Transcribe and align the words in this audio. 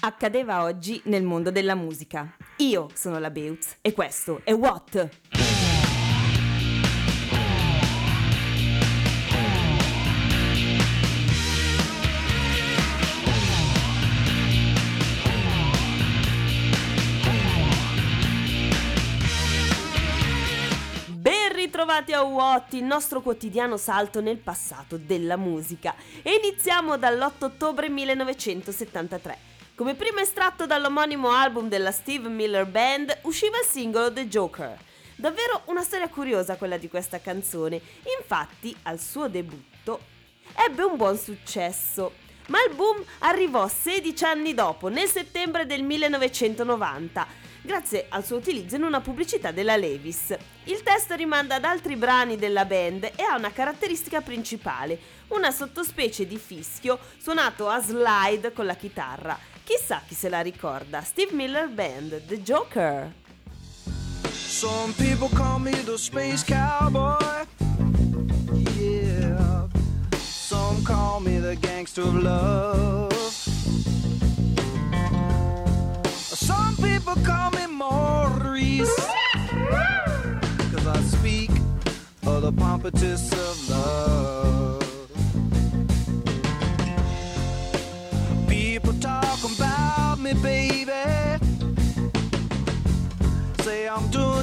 Accadeva 0.00 0.62
oggi 0.62 1.00
nel 1.06 1.24
mondo 1.24 1.50
della 1.50 1.74
musica. 1.74 2.36
Io 2.58 2.88
sono 2.94 3.18
la 3.18 3.30
Beutz 3.30 3.78
e 3.80 3.92
questo 3.92 4.42
è 4.44 4.52
What? 4.52 5.08
Ben 21.08 21.52
ritrovati 21.52 22.12
a 22.12 22.22
What, 22.22 22.74
il 22.74 22.84
nostro 22.84 23.20
quotidiano 23.20 23.76
salto 23.76 24.20
nel 24.20 24.38
passato 24.38 24.96
della 24.96 25.36
musica. 25.36 25.96
E 26.22 26.40
iniziamo 26.40 26.96
dall'8 26.96 27.44
ottobre 27.44 27.88
1973. 27.88 29.57
Come 29.78 29.94
primo 29.94 30.18
estratto 30.18 30.66
dall'omonimo 30.66 31.30
album 31.30 31.68
della 31.68 31.92
Steve 31.92 32.28
Miller 32.28 32.66
Band 32.66 33.16
usciva 33.22 33.60
il 33.60 33.64
singolo 33.64 34.12
The 34.12 34.26
Joker. 34.26 34.76
Davvero 35.14 35.62
una 35.66 35.84
storia 35.84 36.08
curiosa 36.08 36.56
quella 36.56 36.76
di 36.76 36.88
questa 36.88 37.20
canzone, 37.20 37.80
infatti 38.18 38.74
al 38.82 38.98
suo 38.98 39.28
debutto 39.28 40.00
ebbe 40.66 40.82
un 40.82 40.96
buon 40.96 41.16
successo, 41.16 42.14
ma 42.48 42.58
il 42.68 42.74
boom 42.74 43.04
arrivò 43.20 43.68
16 43.68 44.24
anni 44.24 44.52
dopo, 44.52 44.88
nel 44.88 45.06
settembre 45.06 45.64
del 45.64 45.84
1990, 45.84 47.26
grazie 47.62 48.06
al 48.08 48.24
suo 48.24 48.38
utilizzo 48.38 48.74
in 48.74 48.82
una 48.82 49.00
pubblicità 49.00 49.52
della 49.52 49.76
Levis. 49.76 50.36
Il 50.64 50.82
testo 50.82 51.14
rimanda 51.14 51.54
ad 51.54 51.64
altri 51.64 51.94
brani 51.94 52.34
della 52.34 52.64
band 52.64 53.12
e 53.14 53.22
ha 53.22 53.36
una 53.36 53.52
caratteristica 53.52 54.22
principale, 54.22 54.98
una 55.28 55.52
sottospecie 55.52 56.26
di 56.26 56.36
fischio 56.36 56.98
suonato 57.16 57.68
a 57.68 57.80
slide 57.80 58.52
con 58.52 58.66
la 58.66 58.74
chitarra. 58.74 59.57
Chissà 59.68 60.00
chi 60.08 60.14
se 60.14 60.30
la 60.30 60.40
ricorda. 60.40 61.02
Steve 61.02 61.34
Miller 61.34 61.68
Band, 61.68 62.22
The 62.24 62.40
Joker. 62.40 63.12
Some 64.32 64.94
people 64.94 65.28
call 65.28 65.58
me 65.58 65.72
the 65.84 65.98
space 65.98 66.42
cowboy. 66.42 67.44
Yeah. 68.78 69.66
Some 70.16 70.82
call 70.84 71.20
me 71.20 71.38
the 71.38 71.54
gangster 71.60 72.00
of 72.00 72.14
love. 72.14 73.12
Some 76.32 76.74
people 76.76 77.16
call 77.22 77.50
me 77.50 77.66
Maurice. 77.66 78.88
Cause 80.72 80.86
I 80.86 80.98
speak 81.02 81.50
of 82.24 82.40
the 82.40 82.52
pompatus 82.52 83.30
of 83.32 83.68
love. 83.68 84.87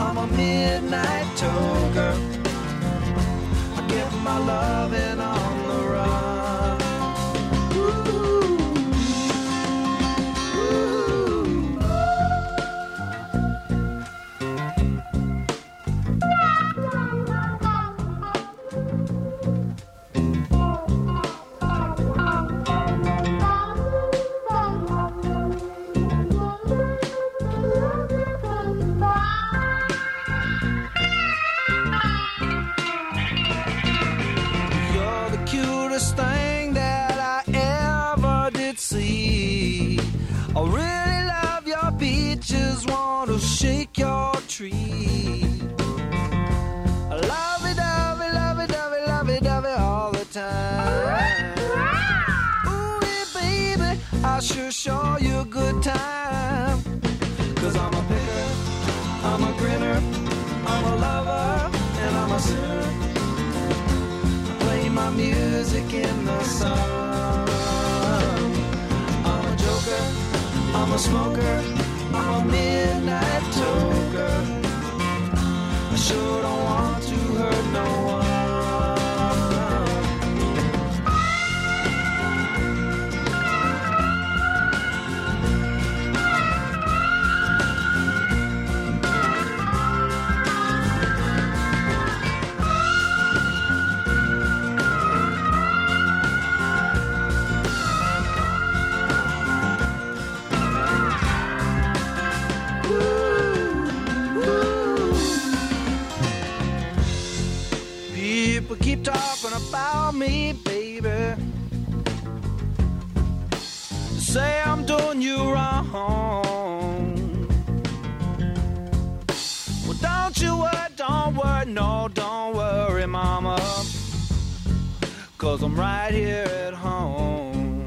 I'm 0.00 0.16
a 0.16 0.26
midnight 0.28 1.26
toker. 1.36 2.14
I 3.76 3.86
get 3.88 4.12
my 4.22 4.38
loving 4.38 5.20
on 5.20 5.62
the 5.67 5.67
see. 38.90 39.17
A 70.98 71.00
smoker, 71.00 71.62
I'm 72.12 72.40
a 72.40 72.44
midnight 72.50 73.42
toker. 73.58 74.36
I 75.92 75.96
sure 75.96 76.47
don't 120.28 120.42
you 120.42 120.58
worry, 120.58 120.88
don't 120.94 121.36
worry, 121.36 121.64
no, 121.64 122.06
don't 122.12 122.54
worry, 122.54 123.06
mama. 123.06 123.56
Cause 125.38 125.62
I'm 125.62 125.74
right 125.74 126.12
here 126.12 126.44
at 126.66 126.74
home. 126.74 127.86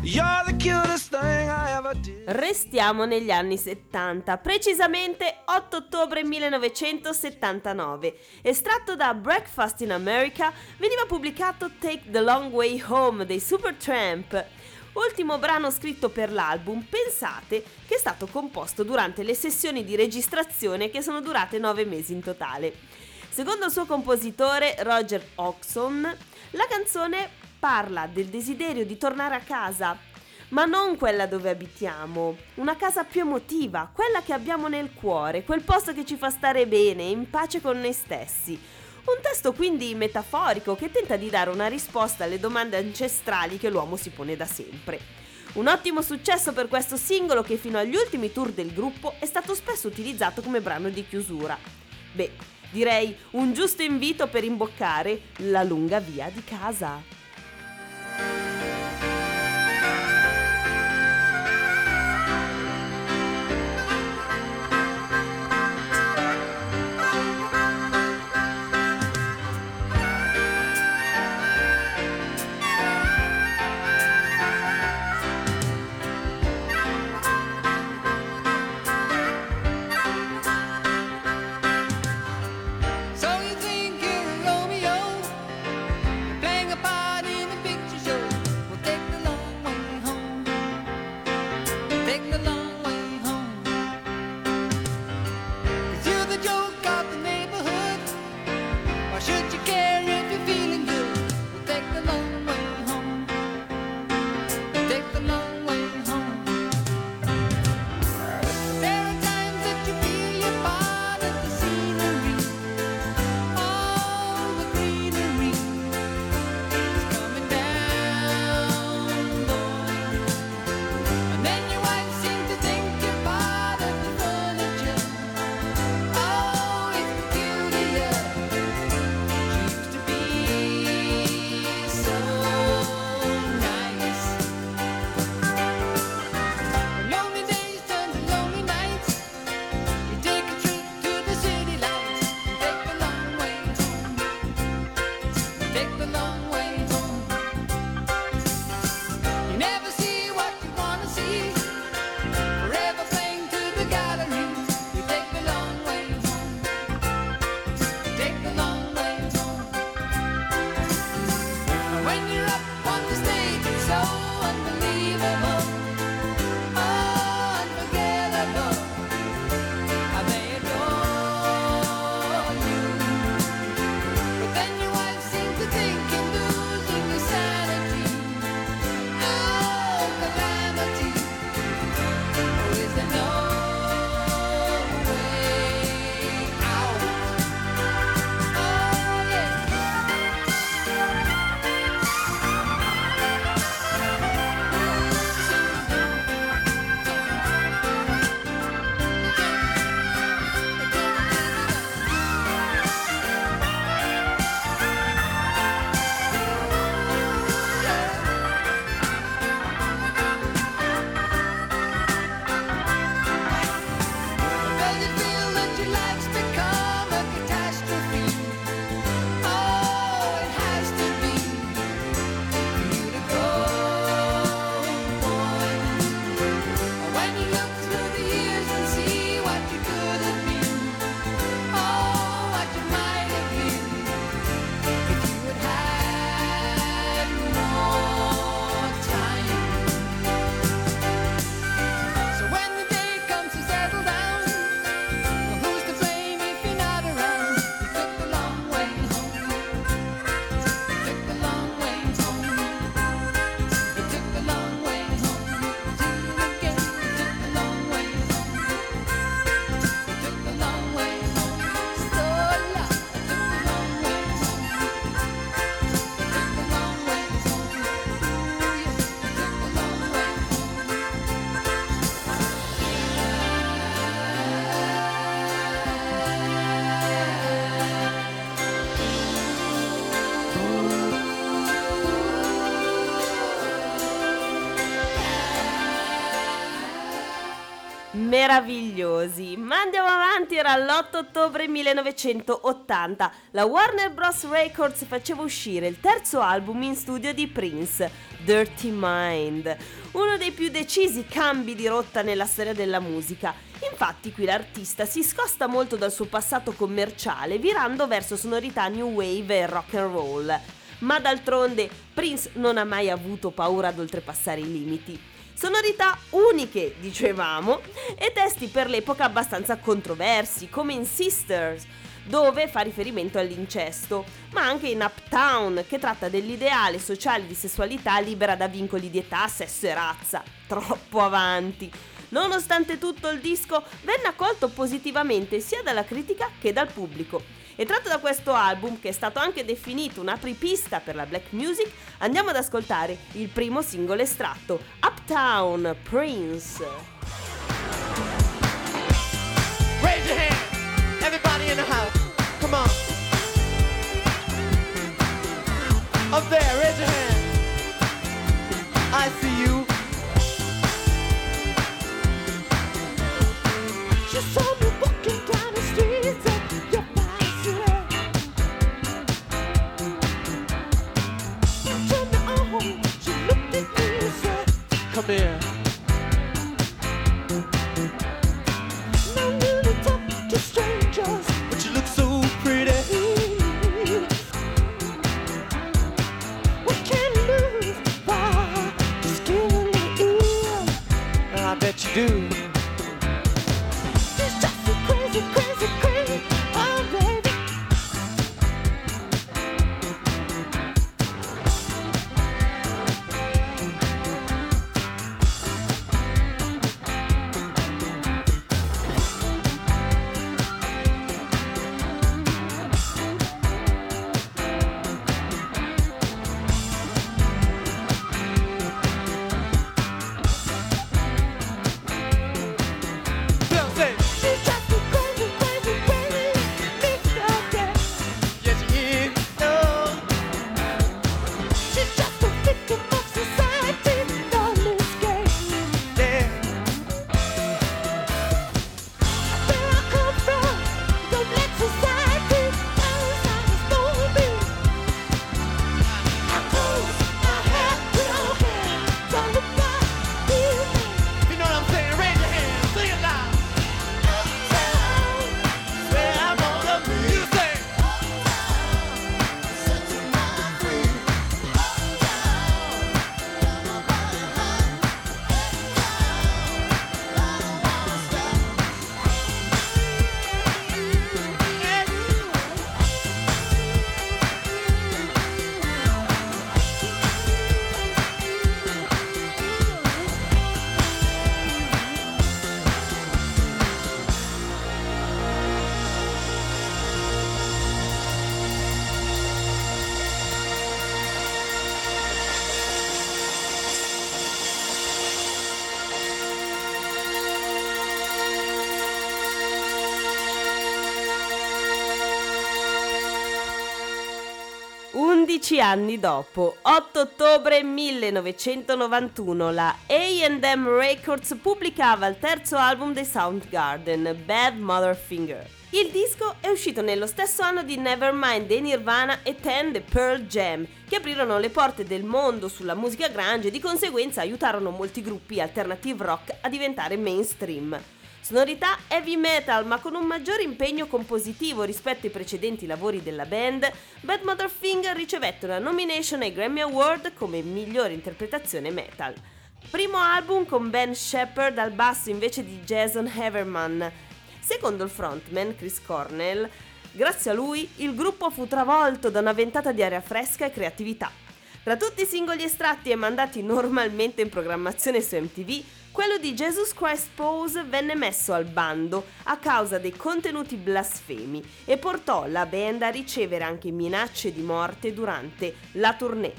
You're 0.00 0.44
the 0.46 0.54
cutest 0.56 1.10
thing 1.10 1.48
I 1.48 1.72
ever 1.76 1.94
did. 1.94 2.22
Restiamo 2.28 3.04
negli 3.04 3.32
anni 3.32 3.56
70, 3.56 4.38
precisamente 4.38 5.42
8 5.44 5.76
ottobre 5.76 6.22
1979. 6.22 8.14
Estratto 8.42 8.94
da 8.94 9.12
Breakfast 9.12 9.80
in 9.80 9.90
America, 9.90 10.52
veniva 10.76 11.04
pubblicato 11.06 11.68
Take 11.80 12.12
the 12.12 12.20
Long 12.20 12.52
Way 12.52 12.80
Home 12.86 13.26
dei 13.26 13.40
Supertramp. 13.40 14.44
Ultimo 14.94 15.38
brano 15.38 15.72
scritto 15.72 16.08
per 16.08 16.32
l'album, 16.32 16.86
pensate 16.88 17.64
che 17.86 17.96
è 17.96 17.98
stato 17.98 18.26
composto 18.26 18.84
durante 18.84 19.24
le 19.24 19.34
sessioni 19.34 19.84
di 19.84 19.96
registrazione 19.96 20.88
che 20.88 21.02
sono 21.02 21.20
durate 21.20 21.58
9 21.58 21.84
mesi 21.84 22.12
in 22.12 22.22
totale. 22.22 22.72
Secondo 23.28 23.66
il 23.66 23.72
suo 23.72 23.86
compositore 23.86 24.76
Roger 24.78 25.30
Oxon, 25.34 26.16
la 26.50 26.66
canzone 26.68 27.28
parla 27.58 28.06
del 28.06 28.26
desiderio 28.26 28.86
di 28.86 28.96
tornare 28.96 29.34
a 29.34 29.40
casa, 29.40 29.98
ma 30.50 30.64
non 30.64 30.96
quella 30.96 31.26
dove 31.26 31.50
abitiamo, 31.50 32.36
una 32.54 32.76
casa 32.76 33.02
più 33.02 33.22
emotiva, 33.22 33.90
quella 33.92 34.22
che 34.22 34.32
abbiamo 34.32 34.68
nel 34.68 34.92
cuore, 34.94 35.42
quel 35.42 35.62
posto 35.62 35.92
che 35.92 36.04
ci 36.04 36.14
fa 36.14 36.30
stare 36.30 36.68
bene, 36.68 37.02
in 37.02 37.28
pace 37.28 37.60
con 37.60 37.80
noi 37.80 37.92
stessi. 37.92 38.82
Un 39.04 39.20
testo 39.20 39.52
quindi 39.52 39.94
metaforico 39.94 40.74
che 40.74 40.90
tenta 40.90 41.16
di 41.16 41.28
dare 41.28 41.50
una 41.50 41.66
risposta 41.66 42.24
alle 42.24 42.40
domande 42.40 42.78
ancestrali 42.78 43.58
che 43.58 43.68
l'uomo 43.68 43.96
si 43.96 44.08
pone 44.08 44.34
da 44.34 44.46
sempre. 44.46 44.98
Un 45.54 45.66
ottimo 45.66 46.00
successo 46.00 46.54
per 46.54 46.68
questo 46.68 46.96
singolo 46.96 47.42
che 47.42 47.56
fino 47.56 47.76
agli 47.76 47.94
ultimi 47.94 48.32
tour 48.32 48.50
del 48.50 48.72
gruppo 48.72 49.14
è 49.18 49.26
stato 49.26 49.54
spesso 49.54 49.88
utilizzato 49.88 50.40
come 50.40 50.62
brano 50.62 50.88
di 50.88 51.06
chiusura. 51.06 51.56
Beh, 52.12 52.32
direi 52.70 53.14
un 53.32 53.52
giusto 53.52 53.82
invito 53.82 54.26
per 54.26 54.42
imboccare 54.42 55.20
la 55.36 55.62
lunga 55.62 56.00
via 56.00 56.30
di 56.30 56.42
casa. 56.42 57.23
Meravigliosi. 288.44 289.56
Ma 289.56 289.80
andiamo 289.80 290.08
avanti, 290.08 290.56
era 290.56 290.76
l'8 290.76 291.16
ottobre 291.16 291.66
1980. 291.66 293.32
La 293.52 293.64
Warner 293.64 294.12
Bros. 294.12 294.46
Records 294.48 295.06
faceva 295.06 295.42
uscire 295.42 295.86
il 295.86 295.98
terzo 295.98 296.40
album 296.40 296.82
in 296.82 296.94
studio 296.94 297.32
di 297.32 297.46
Prince, 297.46 298.10
Dirty 298.44 298.90
Mind, 298.92 299.74
uno 300.12 300.36
dei 300.36 300.50
più 300.50 300.68
decisi 300.68 301.24
cambi 301.24 301.74
di 301.74 301.86
rotta 301.86 302.20
nella 302.20 302.44
storia 302.44 302.74
della 302.74 303.00
musica. 303.00 303.54
Infatti 303.90 304.30
qui 304.30 304.44
l'artista 304.44 305.06
si 305.06 305.22
scosta 305.22 305.66
molto 305.66 305.96
dal 305.96 306.12
suo 306.12 306.26
passato 306.26 306.72
commerciale, 306.72 307.58
virando 307.58 308.06
verso 308.06 308.36
sonorità 308.36 308.88
new 308.88 309.08
wave 309.08 309.58
e 309.58 309.66
rock 309.66 309.94
and 309.94 310.12
roll. 310.12 310.60
Ma 310.98 311.18
d'altronde 311.18 311.88
Prince 312.12 312.50
non 312.54 312.76
ha 312.76 312.84
mai 312.84 313.08
avuto 313.08 313.50
paura 313.50 313.88
ad 313.88 313.98
oltrepassare 313.98 314.60
i 314.60 314.70
limiti. 314.70 315.32
Sonorità 315.54 316.18
uniche, 316.30 316.96
dicevamo, 316.98 317.80
e 318.18 318.32
testi 318.32 318.66
per 318.66 318.88
l'epoca 318.88 319.24
abbastanza 319.24 319.76
controversi, 319.76 320.68
come 320.68 320.92
in 320.92 321.06
Sisters, 321.06 321.84
dove 322.24 322.68
fa 322.68 322.80
riferimento 322.80 323.38
all'incesto, 323.38 324.24
ma 324.50 324.62
anche 324.62 324.88
in 324.88 325.00
Uptown, 325.00 325.84
che 325.88 325.98
tratta 325.98 326.28
dell'ideale 326.28 326.98
sociale 326.98 327.46
di 327.46 327.54
sessualità 327.54 328.18
libera 328.18 328.56
da 328.56 328.66
vincoli 328.66 329.10
di 329.10 329.18
età, 329.18 329.46
sesso 329.46 329.86
e 329.86 329.94
razza. 329.94 330.42
Troppo 330.66 331.20
avanti. 331.20 331.90
Nonostante 332.30 332.98
tutto 332.98 333.28
il 333.28 333.40
disco 333.40 333.84
venne 334.02 334.26
accolto 334.26 334.68
positivamente 334.68 335.60
sia 335.60 335.82
dalla 335.82 336.04
critica 336.04 336.50
che 336.60 336.72
dal 336.72 336.90
pubblico 336.90 337.63
E 337.76 337.84
tratto 337.86 338.08
da 338.08 338.18
questo 338.18 338.52
album, 338.52 339.00
che 339.00 339.08
è 339.08 339.12
stato 339.12 339.40
anche 339.40 339.64
definito 339.64 340.20
un 340.20 340.28
apripista 340.28 341.00
per 341.00 341.16
la 341.16 341.26
black 341.26 341.52
music, 341.52 341.90
andiamo 342.18 342.50
ad 342.50 342.56
ascoltare 342.56 343.18
il 343.32 343.48
primo 343.48 343.82
singolo 343.82 344.22
estratto, 344.22 344.80
Uptown 345.02 345.96
Prince. 346.04 346.84
Raise 350.02 350.28
your 350.28 350.38
hand, 350.38 351.22
everybody 351.22 351.70
in 351.70 351.76
the 351.76 351.82
house. 351.82 352.12
Come 352.60 352.74
on. 352.74 352.88
Up 356.32 356.48
there, 356.48 356.78
raise 356.80 356.98
your 356.98 357.08
hand. 357.08 357.42
I 359.12 359.28
see 359.40 359.64
you. 359.64 359.73
15 505.64 505.80
anni 505.80 506.20
dopo, 506.20 506.76
8 506.82 507.20
ottobre 507.20 507.82
1991, 507.82 509.72
la 509.72 509.96
AM 510.08 510.88
Records 510.90 511.56
pubblicava 511.62 512.26
il 512.26 512.38
terzo 512.38 512.76
album 512.76 513.14
dei 513.14 513.24
Soundgarden, 513.24 514.42
Bad 514.44 514.76
Motherfinger. 514.76 515.66
Il 515.92 516.10
disco 516.10 516.56
è 516.60 516.68
uscito 516.68 517.00
nello 517.00 517.26
stesso 517.26 517.62
anno 517.62 517.82
di 517.82 517.96
Nevermind 517.96 518.66
dei 518.66 518.82
Nirvana 518.82 519.38
e 519.42 519.58
Ten 519.58 519.92
the 519.92 520.02
Pearl 520.02 520.42
Jam, 520.42 520.86
che 521.08 521.16
aprirono 521.16 521.58
le 521.58 521.70
porte 521.70 522.04
del 522.04 522.24
mondo 522.24 522.68
sulla 522.68 522.94
musica 522.94 523.28
grunge 523.28 523.68
e 523.68 523.70
di 523.70 523.80
conseguenza 523.80 524.42
aiutarono 524.42 524.90
molti 524.90 525.22
gruppi 525.22 525.62
alternative 525.62 526.26
rock 526.26 526.56
a 526.60 526.68
diventare 526.68 527.16
mainstream. 527.16 527.98
Sonorità 528.44 528.98
heavy 529.08 529.36
metal 529.36 529.86
ma 529.86 529.98
con 529.98 530.14
un 530.14 530.26
maggiore 530.26 530.62
impegno 530.64 531.06
compositivo 531.06 531.82
rispetto 531.82 532.26
ai 532.26 532.32
precedenti 532.32 532.84
lavori 532.84 533.22
della 533.22 533.46
band, 533.46 533.90
Bad 534.20 534.42
Mother 534.42 534.68
Finger 534.68 535.16
ricevette 535.16 535.64
una 535.64 535.78
nomination 535.78 536.42
ai 536.42 536.52
Grammy 536.52 536.80
Award 536.80 537.32
come 537.32 537.62
migliore 537.62 538.12
interpretazione 538.12 538.90
metal. 538.90 539.32
Primo 539.88 540.18
album 540.18 540.66
con 540.66 540.90
Ben 540.90 541.14
Shepard 541.14 541.78
al 541.78 541.92
basso 541.92 542.28
invece 542.28 542.62
di 542.62 542.80
Jason 542.80 543.32
Haverman. 543.34 544.12
Secondo 544.60 545.04
il 545.04 545.10
frontman 545.10 545.74
Chris 545.74 546.02
Cornell, 546.02 546.68
grazie 547.12 547.50
a 547.50 547.54
lui 547.54 547.88
il 547.96 548.14
gruppo 548.14 548.50
fu 548.50 548.66
travolto 548.66 549.30
da 549.30 549.40
una 549.40 549.54
ventata 549.54 549.90
di 549.90 550.02
aria 550.02 550.20
fresca 550.20 550.66
e 550.66 550.70
creatività. 550.70 551.30
Tra 551.82 551.96
tutti 551.96 552.22
i 552.22 552.26
singoli 552.26 552.62
estratti 552.62 553.08
e 553.08 553.14
mandati 553.14 553.62
normalmente 553.64 554.42
in 554.42 554.50
programmazione 554.50 555.22
su 555.22 555.34
MTV, 555.36 555.82
quello 556.14 556.38
di 556.38 556.54
Jesus 556.54 556.94
Christ 556.94 557.30
Pose 557.34 557.82
venne 557.82 558.14
messo 558.14 558.52
al 558.52 558.66
bando 558.66 559.26
a 559.42 559.56
causa 559.56 559.98
dei 559.98 560.12
contenuti 560.12 560.76
blasfemi 560.76 561.60
e 561.84 561.98
portò 561.98 562.46
la 562.46 562.66
band 562.66 563.02
a 563.02 563.08
ricevere 563.08 563.64
anche 563.64 563.90
minacce 563.90 564.52
di 564.52 564.62
morte 564.62 565.12
durante 565.12 565.74
la 565.94 566.14
tournée. 566.14 566.54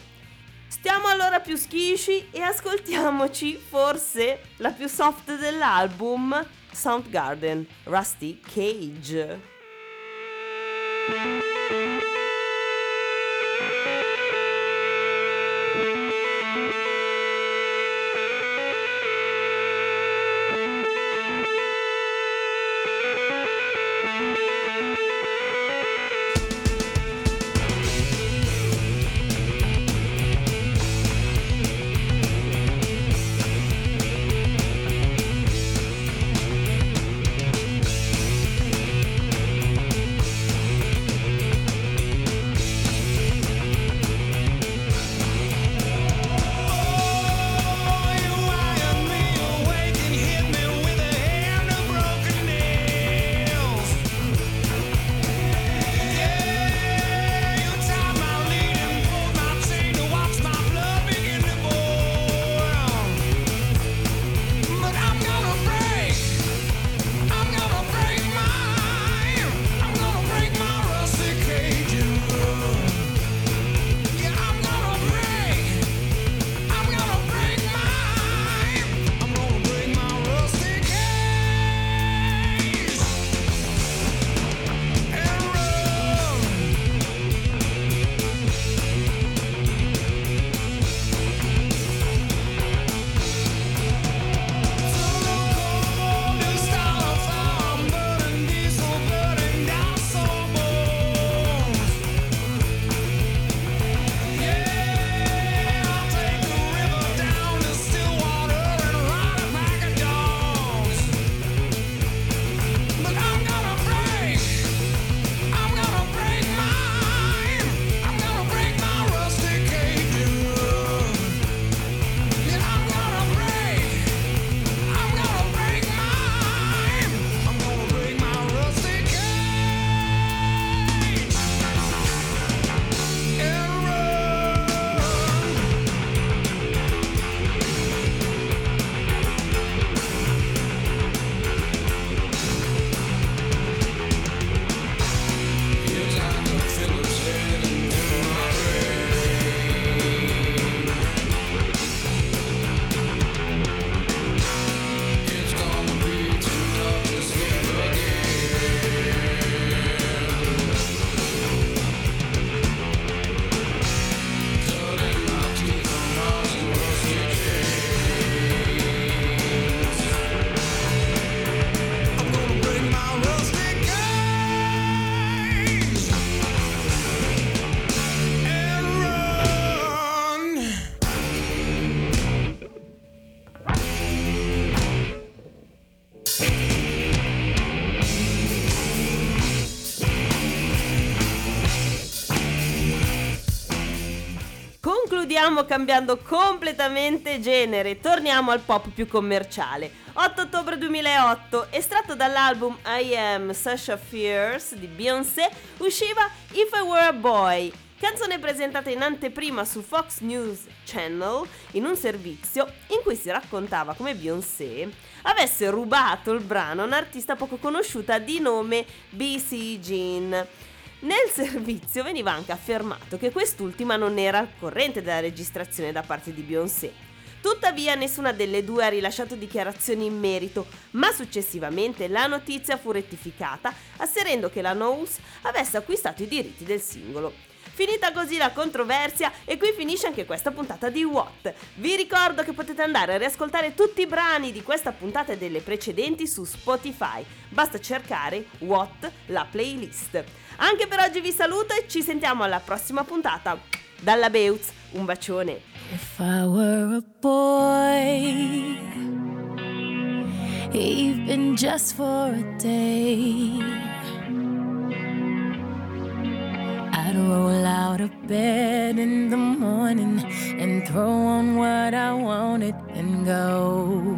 Stiamo 0.67 1.07
allora 1.07 1.39
più 1.39 1.55
schisci 1.55 2.27
e 2.31 2.41
ascoltiamoci 2.41 3.55
forse 3.55 4.41
la 4.57 4.71
più 4.71 4.89
soft 4.89 5.37
dell'album, 5.39 6.45
Soundgarden, 6.73 7.65
Rusty 7.85 8.41
Cage. 8.41 9.39
Concludiamo 195.45 195.75
cambiando 195.77 196.17
completamente 196.17 197.39
genere, 197.39 197.99
torniamo 197.99 198.49
al 198.49 198.61
pop 198.61 198.89
più 198.89 199.07
commerciale. 199.07 199.91
8 200.13 200.41
ottobre 200.41 200.75
2008, 200.75 201.67
estratto 201.69 202.15
dall'album 202.15 202.75
I 202.83 203.15
Am 203.15 203.51
Sasha 203.51 203.95
Fierce 203.95 204.75
di 204.79 204.87
Beyoncé, 204.87 205.47
usciva 205.77 206.27
If 206.53 206.71
I 206.73 206.81
Were 206.81 207.05
a 207.05 207.13
Boy, 207.13 207.71
canzone 207.99 208.39
presentata 208.39 208.89
in 208.89 209.03
anteprima 209.03 209.65
su 209.65 209.83
Fox 209.83 210.21
News 210.21 210.61
Channel 210.83 211.47
in 211.73 211.85
un 211.85 211.95
servizio 211.95 212.65
in 212.87 213.01
cui 213.03 213.15
si 213.15 213.29
raccontava 213.29 213.93
come 213.93 214.15
Beyoncé 214.15 214.89
avesse 215.21 215.69
rubato 215.69 216.31
il 216.31 216.41
brano 216.41 216.81
a 216.81 216.85
un'artista 216.85 217.35
poco 217.35 217.57
conosciuta 217.57 218.17
di 218.17 218.39
nome 218.39 218.83
BC 219.11 219.77
Jean. 219.77 220.47
Nel 220.99 221.29
servizio 221.31 222.03
veniva 222.03 222.31
anche 222.31 222.51
affermato 222.51 223.17
che 223.17 223.31
quest'ultima 223.31 223.95
non 223.95 224.17
era 224.17 224.39
al 224.39 224.49
corrente 224.57 225.01
della 225.01 225.19
registrazione 225.19 225.91
da 225.91 226.01
parte 226.01 226.33
di 226.33 226.41
Beyoncé. 226.41 226.91
Tuttavia 227.41 227.93
nessuna 227.93 228.31
delle 228.31 228.63
due 228.63 228.85
ha 228.85 228.89
rilasciato 228.89 229.35
dichiarazioni 229.35 230.05
in 230.05 230.17
merito, 230.17 230.65
ma 230.91 231.11
successivamente 231.11 232.07
la 232.07 232.25
notizia 232.25 232.77
fu 232.77 232.91
rettificata 232.91 233.71
asserendo 233.97 234.49
che 234.49 234.63
la 234.63 234.73
Knowles 234.73 235.19
avesse 235.43 235.77
acquistato 235.77 236.23
i 236.23 236.27
diritti 236.27 236.63
del 236.63 236.81
singolo. 236.81 237.53
Finita 237.75 238.13
così 238.13 238.37
la 238.37 238.51
controversia 238.51 239.29
e 239.43 239.57
qui 239.57 239.73
finisce 239.75 240.07
anche 240.07 240.23
questa 240.23 240.51
puntata 240.51 240.89
di 240.89 241.03
What. 241.03 241.53
Vi 241.73 241.97
ricordo 241.97 242.41
che 242.41 242.53
potete 242.53 242.81
andare 242.81 243.15
a 243.15 243.17
riascoltare 243.17 243.73
tutti 243.73 243.99
i 243.99 244.07
brani 244.07 244.53
di 244.53 244.63
questa 244.63 244.93
puntata 244.93 245.33
e 245.33 245.37
delle 245.37 245.59
precedenti 245.59 246.25
su 246.25 246.45
Spotify. 246.45 247.21
Basta 247.49 247.77
cercare 247.77 248.45
What, 248.59 249.11
la 249.25 249.45
playlist. 249.51 250.23
Anche 250.55 250.87
per 250.87 250.99
oggi 250.99 251.19
vi 251.19 251.33
saluto 251.33 251.73
e 251.73 251.85
ci 251.89 252.01
sentiamo 252.01 252.43
alla 252.43 252.61
prossima 252.61 253.03
puntata. 253.03 253.59
Dalla 253.99 254.29
Beuz, 254.29 254.71
un 254.91 255.03
bacione. 255.03 255.59
If 255.91 256.17
I 256.19 256.43
were 256.45 256.95
a 256.95 257.03
boy, 257.19 258.77
even 260.71 261.55
just 261.55 261.95
for 261.95 262.29
a 262.33 262.55
day, 262.57 263.59
roll 267.35 267.65
out 267.65 267.99
of 267.99 268.11
bed 268.27 268.97
in 268.97 269.29
the 269.29 269.37
morning 269.37 270.19
and 270.61 270.87
throw 270.87 271.11
on 271.37 271.55
what 271.57 271.93
I 271.93 272.13
wanted 272.13 272.75
and 272.99 273.25
go. 273.25 274.17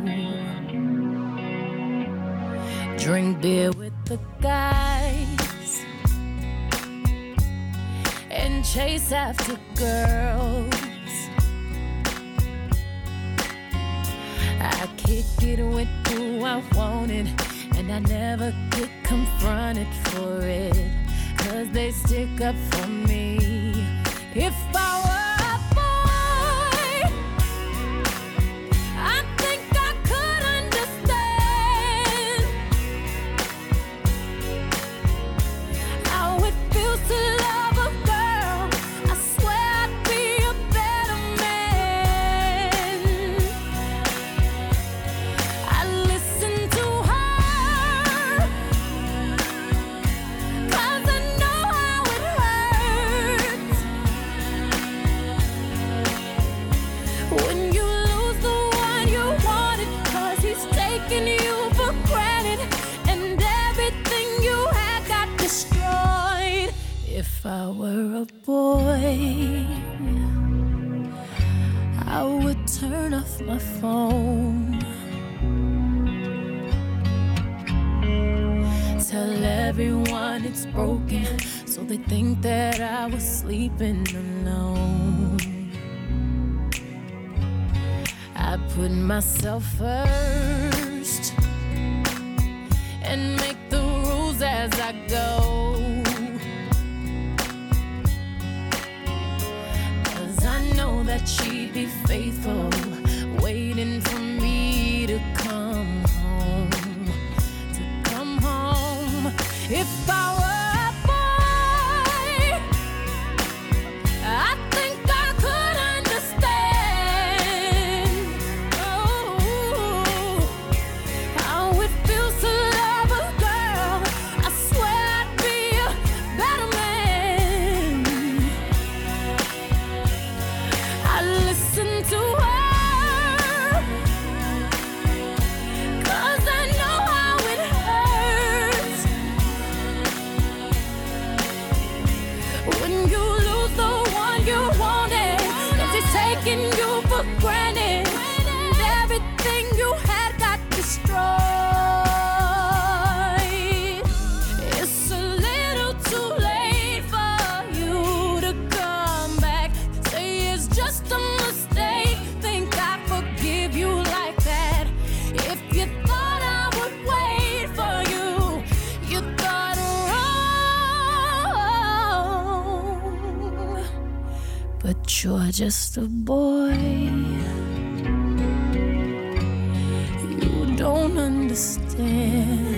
Drink 3.03 3.41
beer 3.41 3.71
with 3.71 3.97
the 4.05 4.19
guys 4.39 5.71
and 8.29 8.63
chase 8.63 9.11
after 9.11 9.57
girls. 9.75 10.73
I 14.61 14.87
kick 14.97 15.25
it 15.41 15.59
with 15.75 15.91
who 16.09 16.43
I 16.43 16.61
wanted, 16.75 17.27
and 17.77 17.91
I 17.91 17.99
never 17.99 18.53
get 18.71 18.91
confronted 19.03 19.91
for 20.05 20.41
it. 20.41 21.06
Cause 21.49 21.69
they 21.71 21.91
stick 21.91 22.41
up 22.41 22.55
for 22.71 22.87
me. 22.87 23.37
If 24.35 24.53
I 24.75 25.06
I 67.47 67.69
were 67.69 68.23
a 68.23 68.25
boy. 68.45 69.65
I 72.05 72.21
would 72.23 72.67
turn 72.67 73.13
off 73.13 73.39
my 73.39 73.57
phone. 73.57 74.79
Tell 79.09 79.43
everyone 79.45 80.43
it's 80.43 80.65
broken, 80.65 81.39
so 81.65 81.83
they 81.85 81.95
think 81.95 82.41
that 82.41 82.81
I 82.81 83.07
was 83.07 83.23
sleeping 83.23 84.05
alone. 84.13 85.71
I 88.35 88.57
put 88.75 88.91
myself 88.91 89.63
first 89.77 91.33
and 93.03 93.37
make 93.37 93.69
the 93.69 93.79
rules 93.79 94.41
as 94.41 94.77
I 94.81 94.91
go. 95.07 96.06
That 101.17 101.27
she'd 101.27 101.73
be 101.73 101.85
faithful, 102.05 102.69
waiting 103.41 104.01
for 104.01 104.19
me 104.19 105.07
to 105.07 105.19
come 105.35 106.03
home. 106.05 106.69
To 107.73 108.09
come 108.09 108.37
home. 108.37 109.33
If 109.69 110.09
I 110.09 110.36
you're 175.23 175.51
just 175.51 175.97
a 175.97 176.01
boy. 176.01 176.73
You 180.41 180.75
don't 180.75 181.17
understand. 181.17 182.77